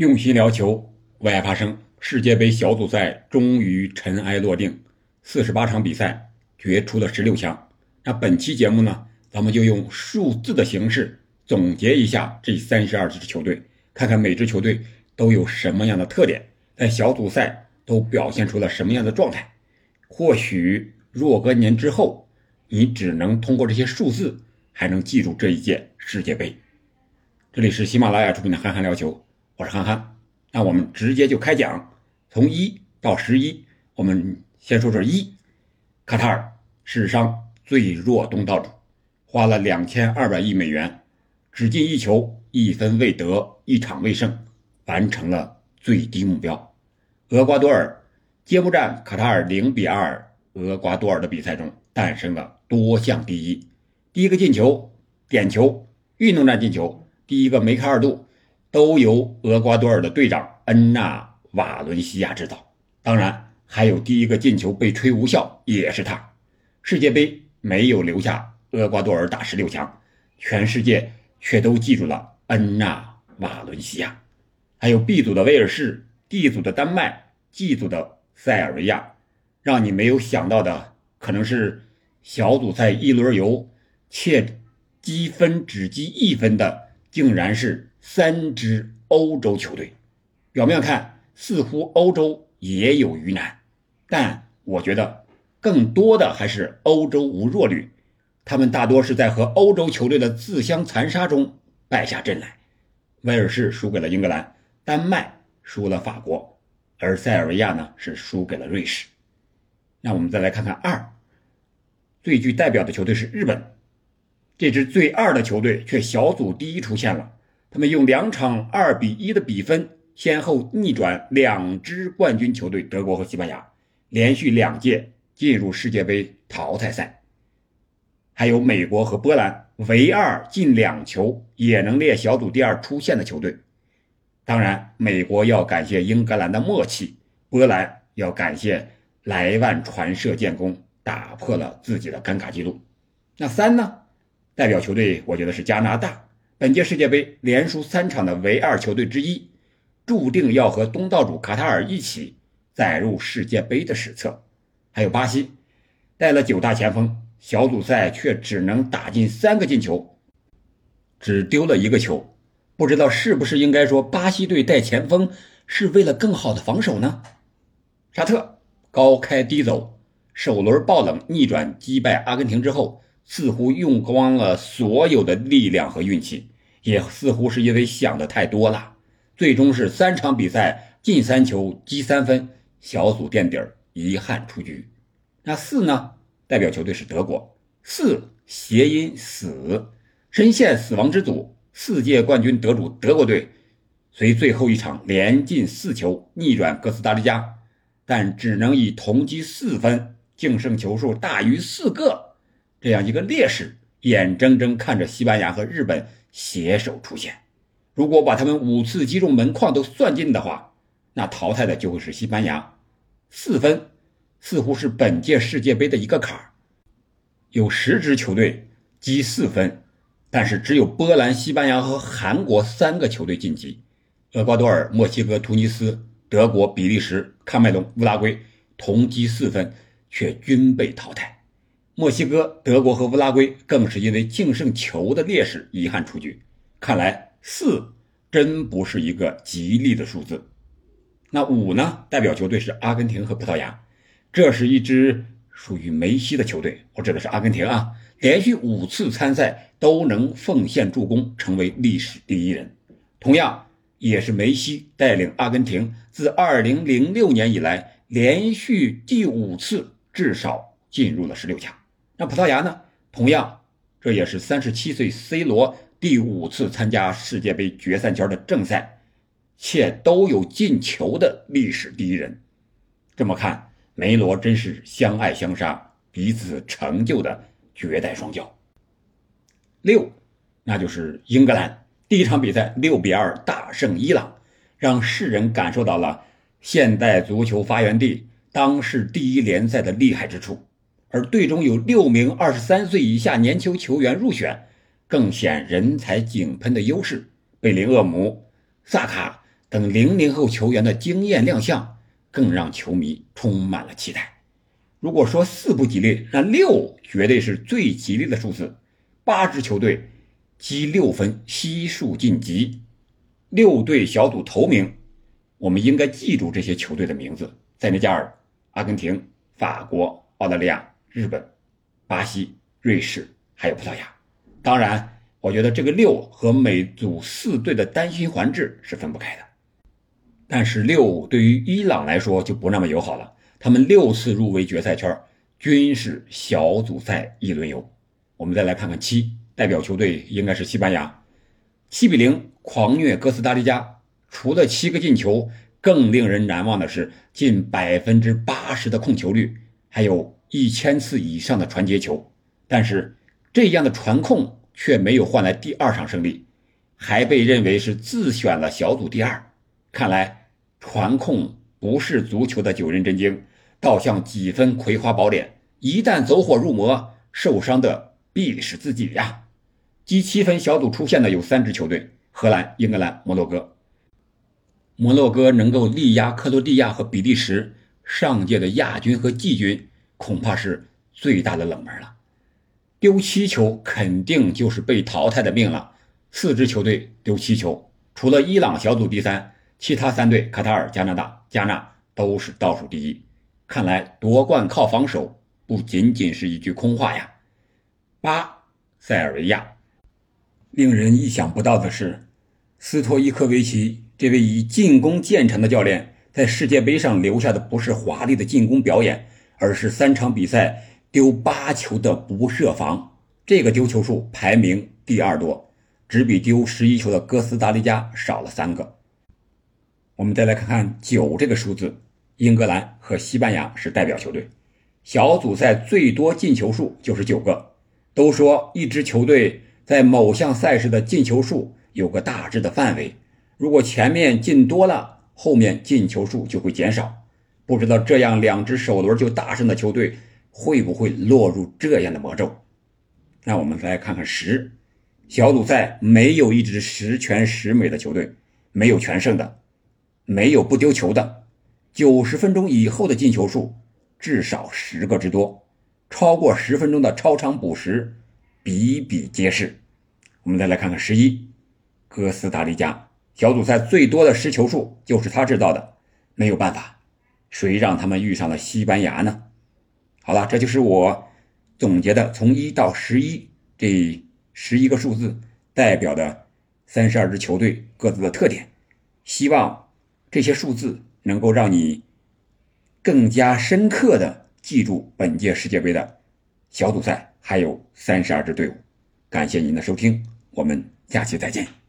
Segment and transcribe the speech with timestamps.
[0.00, 1.76] 用心聊球，为爱发声。
[1.98, 4.80] 世界杯小组赛终于尘埃落定，
[5.22, 7.68] 四十八场比赛决出了十六强。
[8.04, 13.60] 那本期节目呢，咱们就用数字的形式总结一下这三十二支球队，
[13.92, 14.80] 看看每支球队
[15.16, 19.52] 都有什么样的特点，在小组赛都表现出了什么样的状态。
[20.08, 22.26] 或许若干年之后，
[22.68, 24.40] 你只能通过这些数字，
[24.72, 26.56] 还能记住这一届世界杯。
[27.52, 29.12] 这里是喜马拉雅出品的《憨憨聊球》。
[29.60, 30.16] 我是憨憨，
[30.52, 31.92] 那我们直接就开讲，
[32.30, 35.34] 从一到十一，我们先说说一，
[36.06, 36.52] 卡塔尔
[36.82, 38.70] 史上最弱东道主，
[39.26, 41.02] 花了两千二百亿美元，
[41.52, 44.46] 只进一球，一分未得，一场未胜，
[44.86, 46.74] 完成了最低目标。
[47.28, 48.02] 厄瓜多尔
[48.46, 53.68] 揭幕战，卡塔尔零比二，厄瓜多尔的比赛中诞生了多项第一，
[54.14, 54.90] 第一个进球
[55.28, 55.86] 点球，
[56.16, 58.24] 运动战进球，第一个梅开二度。
[58.70, 66.32] 都由厄瓜多尔的队长恩纳瓦伦西亚制造，当然还有第一个进球被吹无效，也是他。
[66.82, 70.00] 世界杯没有留下厄瓜多尔打十六强，
[70.38, 74.20] 全世界却都记住了恩纳瓦伦西亚。
[74.78, 79.14] 还有 B 组的威尔士，D 组的丹麦，G 组的塞尔维亚。
[79.62, 81.82] 让你没有想到的，可能是
[82.22, 83.68] 小组赛一轮游，
[84.08, 84.60] 且
[85.02, 87.89] 积分只积一分的，竟然是。
[88.00, 89.94] 三支欧洲球队，
[90.52, 93.58] 表面看似乎欧洲也有鱼腩，
[94.08, 95.24] 但我觉得
[95.60, 97.90] 更多的还是欧洲无弱旅，
[98.44, 102.56] 他们大多是在和欧洲球队的自相残杀中败下阵来。
[103.22, 106.58] 威尔士输给了英格兰，丹麦输了法国，
[106.98, 109.06] 而塞尔维亚呢是输给了瑞士。
[110.00, 111.12] 那我们再来看看二，
[112.22, 113.74] 最具代表的球队是日本，
[114.56, 117.32] 这支最二的球队却小组第一出现了。
[117.70, 123.64] 他们用两场二比一的比分，先后逆转两支冠军球队德国和西班牙，
[124.08, 127.22] 连续两届进入世界杯淘汰赛。
[128.32, 133.56] 还有美国和波兰，唯二进两球也能列小组第二出线的球队。
[134.44, 137.14] 当然，美国要感谢英格兰的默契，
[137.48, 138.88] 波兰要感谢
[139.22, 142.80] 莱万传射建功，打破了自己的尴尬记录。
[143.36, 143.98] 那三呢？
[144.56, 146.26] 代表球队，我觉得是加拿大。
[146.60, 149.48] 本届世界杯连输三场的唯二球队之一，
[150.04, 152.36] 注定要和东道主卡塔尔一起
[152.74, 154.44] 载入世界杯的史册。
[154.90, 155.52] 还有巴西，
[156.18, 160.18] 带了九大前锋，小组赛却只能打进三个进球，
[161.18, 162.36] 只丢了一个球。
[162.76, 165.30] 不知道是不是应该说巴西队带前锋
[165.66, 167.22] 是为了更好的防守呢？
[168.12, 168.58] 沙特
[168.90, 169.98] 高开低走，
[170.34, 173.00] 首轮爆冷逆转击败阿根廷之后。
[173.32, 176.48] 似乎用光了所有的力量和运气，
[176.82, 178.94] 也似乎是因为想的太多了，
[179.36, 182.48] 最终是三场比赛进三球积三分，
[182.80, 184.88] 小组垫底儿，遗憾出局。
[185.44, 186.14] 那四呢？
[186.48, 189.86] 代表球队是德国，四谐音死，
[190.32, 191.54] 深陷死亡之组。
[191.72, 193.50] 四届冠军得主德国队，
[194.10, 197.54] 随最后一场连进四球逆转哥斯达黎加，
[198.04, 202.29] 但只能以同积四分，净胜球数大于四个。
[202.80, 207.34] 这样一个劣势，眼睁睁看着西班牙和日本携手出现。
[207.94, 210.72] 如果把他们五次击中门框都算进的话，
[211.14, 212.74] 那淘汰的就会是西班牙。
[213.28, 213.88] 四分
[214.40, 216.50] 似乎是本届世界杯的一个坎儿。
[217.50, 218.68] 有十支球队
[218.98, 219.82] 积四分，
[220.30, 223.82] 但是只有波兰、西班牙和韩国三个球队晋级。
[224.32, 228.40] 厄瓜多尔、墨西哥、突尼斯、德国、比利时、喀麦隆、乌拉圭
[228.76, 229.74] 同积四分，
[230.08, 231.39] 却均被淘汰。
[232.00, 236.40] 墨西哥、德国和乌拉圭更是因为净胜球的劣势遗憾出局。
[236.80, 237.92] 看来四
[238.32, 240.46] 真不是一个吉利的数字。
[241.28, 242.06] 那五呢？
[242.08, 243.82] 代表球队是阿根廷和葡萄牙，
[244.32, 246.86] 这是一支属于梅西的球队。
[246.94, 252.74] 我指的是阿根廷啊，连续五次参赛都能奉献助攻，成为历史第一人。
[253.20, 253.66] 同样
[253.98, 261.74] 也是梅西带领阿根廷自2006年以来连续第五次至少进入了十六强。
[262.20, 262.82] 那葡萄牙呢？
[263.10, 263.62] 同样，
[263.98, 269.00] 这也是三十七岁 C 罗第五次参加世界杯决赛圈的正赛，
[269.56, 272.42] 且都有进球的历史第一人。
[273.16, 277.42] 这么看，梅罗真是相爱相杀，彼此成就的
[277.74, 278.46] 绝代双骄。
[279.80, 280.12] 六，
[280.64, 284.36] 那就是英格兰第一场比赛六比二大胜伊朗，
[284.76, 286.22] 让世人感受到了
[286.60, 290.66] 现代足球发源地当世第一联赛的厉害之处。
[291.10, 294.68] 而队中有六名二十三岁以下年轻球员入选，
[295.06, 297.30] 更显人才井喷的优势。
[297.60, 298.46] 贝林厄姆、
[298.84, 301.98] 萨卡等零零后球员的惊艳亮相，
[302.30, 304.42] 更让球迷充满了期待。
[305.00, 308.76] 如果说四不吉利，那六绝对是最吉利的数字。
[309.24, 310.10] 八支球队
[310.58, 312.82] 积六分悉数晋级，
[313.48, 314.94] 六队小组头名，
[315.58, 318.32] 我们应该记住这些球队的名字：塞内加尔、
[318.72, 319.22] 阿根廷、
[319.56, 321.44] 法国、澳大利亚、日本、
[322.06, 324.08] 巴西、瑞士，还有葡萄牙。
[324.62, 329.42] 当然，我觉得这个六和每组四队的单循环制是分不开的。
[330.46, 333.32] 但是六对于伊朗来说就不那么友好了。
[333.58, 335.18] 他们六次入围决赛圈，
[335.58, 337.92] 均是小组赛一轮游。
[338.36, 341.22] 我们再来看看七代表球队，应该是西班牙，
[341.88, 343.96] 七比零狂虐哥斯达黎加。
[344.28, 349.56] 除了七个进球，更令人难忘的是近百分之八十的控球率，
[349.88, 352.30] 还有一千次以上的传接球。
[352.68, 353.16] 但是
[353.52, 356.44] 这样的传控却没有换来第二场胜利，
[356.94, 359.50] 还被认为是自选了小组第二。
[359.90, 360.48] 看来
[360.78, 363.42] 传控不是足球的九人真经。
[363.82, 369.44] 倒像几分葵花宝典，一旦走火入魔，受伤的必是自己呀！
[370.04, 373.74] 积七分小组出线的有三支球队：荷兰、英格兰、摩洛哥。
[374.96, 377.74] 摩洛哥能够力压克罗地亚和比利时，
[378.04, 379.88] 上届的亚军和季军，
[380.20, 382.12] 恐怕是最大的冷门了。
[382.98, 385.92] 丢七球肯定就是被淘汰的命了。
[386.30, 393.22] 四支球队丢七球，除了伊朗小组第三，其他三队卡塔尔、加拿大、加纳都是倒数第一。
[393.66, 397.30] 看来夺冠靠防守不仅仅是一句空话呀。
[398.20, 398.58] 八，
[398.98, 399.72] 塞尔维亚。
[400.70, 402.26] 令人意想不到的是，
[402.78, 409.26] 斯托伊科维奇这位以进攻见长的教练，在世界杯上留下的不是华丽的进攻表演，
[409.60, 413.12] 而是三场比赛丢八球的不设防。
[413.46, 415.72] 这个丢球数排名第二多，
[416.08, 418.96] 只比丢十一球的哥斯达黎加少了三个。
[420.16, 422.02] 我们再来看看九这个数字。
[422.36, 424.48] 英格兰和西班牙是代表球队，
[425.04, 427.72] 小组赛最多进球数就是九个。
[428.14, 433.14] 都说一支球队在某项赛事的进球数有个大致的范围，
[433.58, 437.19] 如果前面进多了，后面进球数就会减少。
[437.70, 440.18] 不知道这样两支首轮就大胜的球队
[440.50, 442.64] 会不会落入这样的魔咒？
[443.44, 444.72] 那我们再来看看十，
[445.28, 448.32] 小组赛没有一支十全十美的球队，
[448.72, 449.60] 没有全胜的，
[450.24, 451.44] 没有不丢球的。
[451.94, 453.76] 九十分钟以后的进球数
[454.18, 455.64] 至少十个之多，
[456.10, 458.16] 超过十分钟的超长补时
[458.64, 459.78] 比比皆是。
[460.42, 461.48] 我们再来看看十一，
[462.08, 465.92] 哥斯达黎加小组赛最多的失球数就是他制造的，
[466.34, 466.98] 没有办法，
[467.50, 469.42] 谁让他们遇上了西班牙呢？
[470.22, 471.28] 好了，这就是我
[471.78, 475.38] 总结的从一到十一这十一个数字
[475.74, 476.46] 代表的
[476.86, 478.68] 三十二支球队各自的特点，
[479.24, 479.88] 希望
[480.30, 481.02] 这些数字。
[481.22, 482.02] 能够让你
[483.02, 486.18] 更加深刻的记住本届世界杯的
[486.70, 488.74] 小组赛，还有三十二支队伍。
[489.28, 491.79] 感谢您的收听，我们下期再见。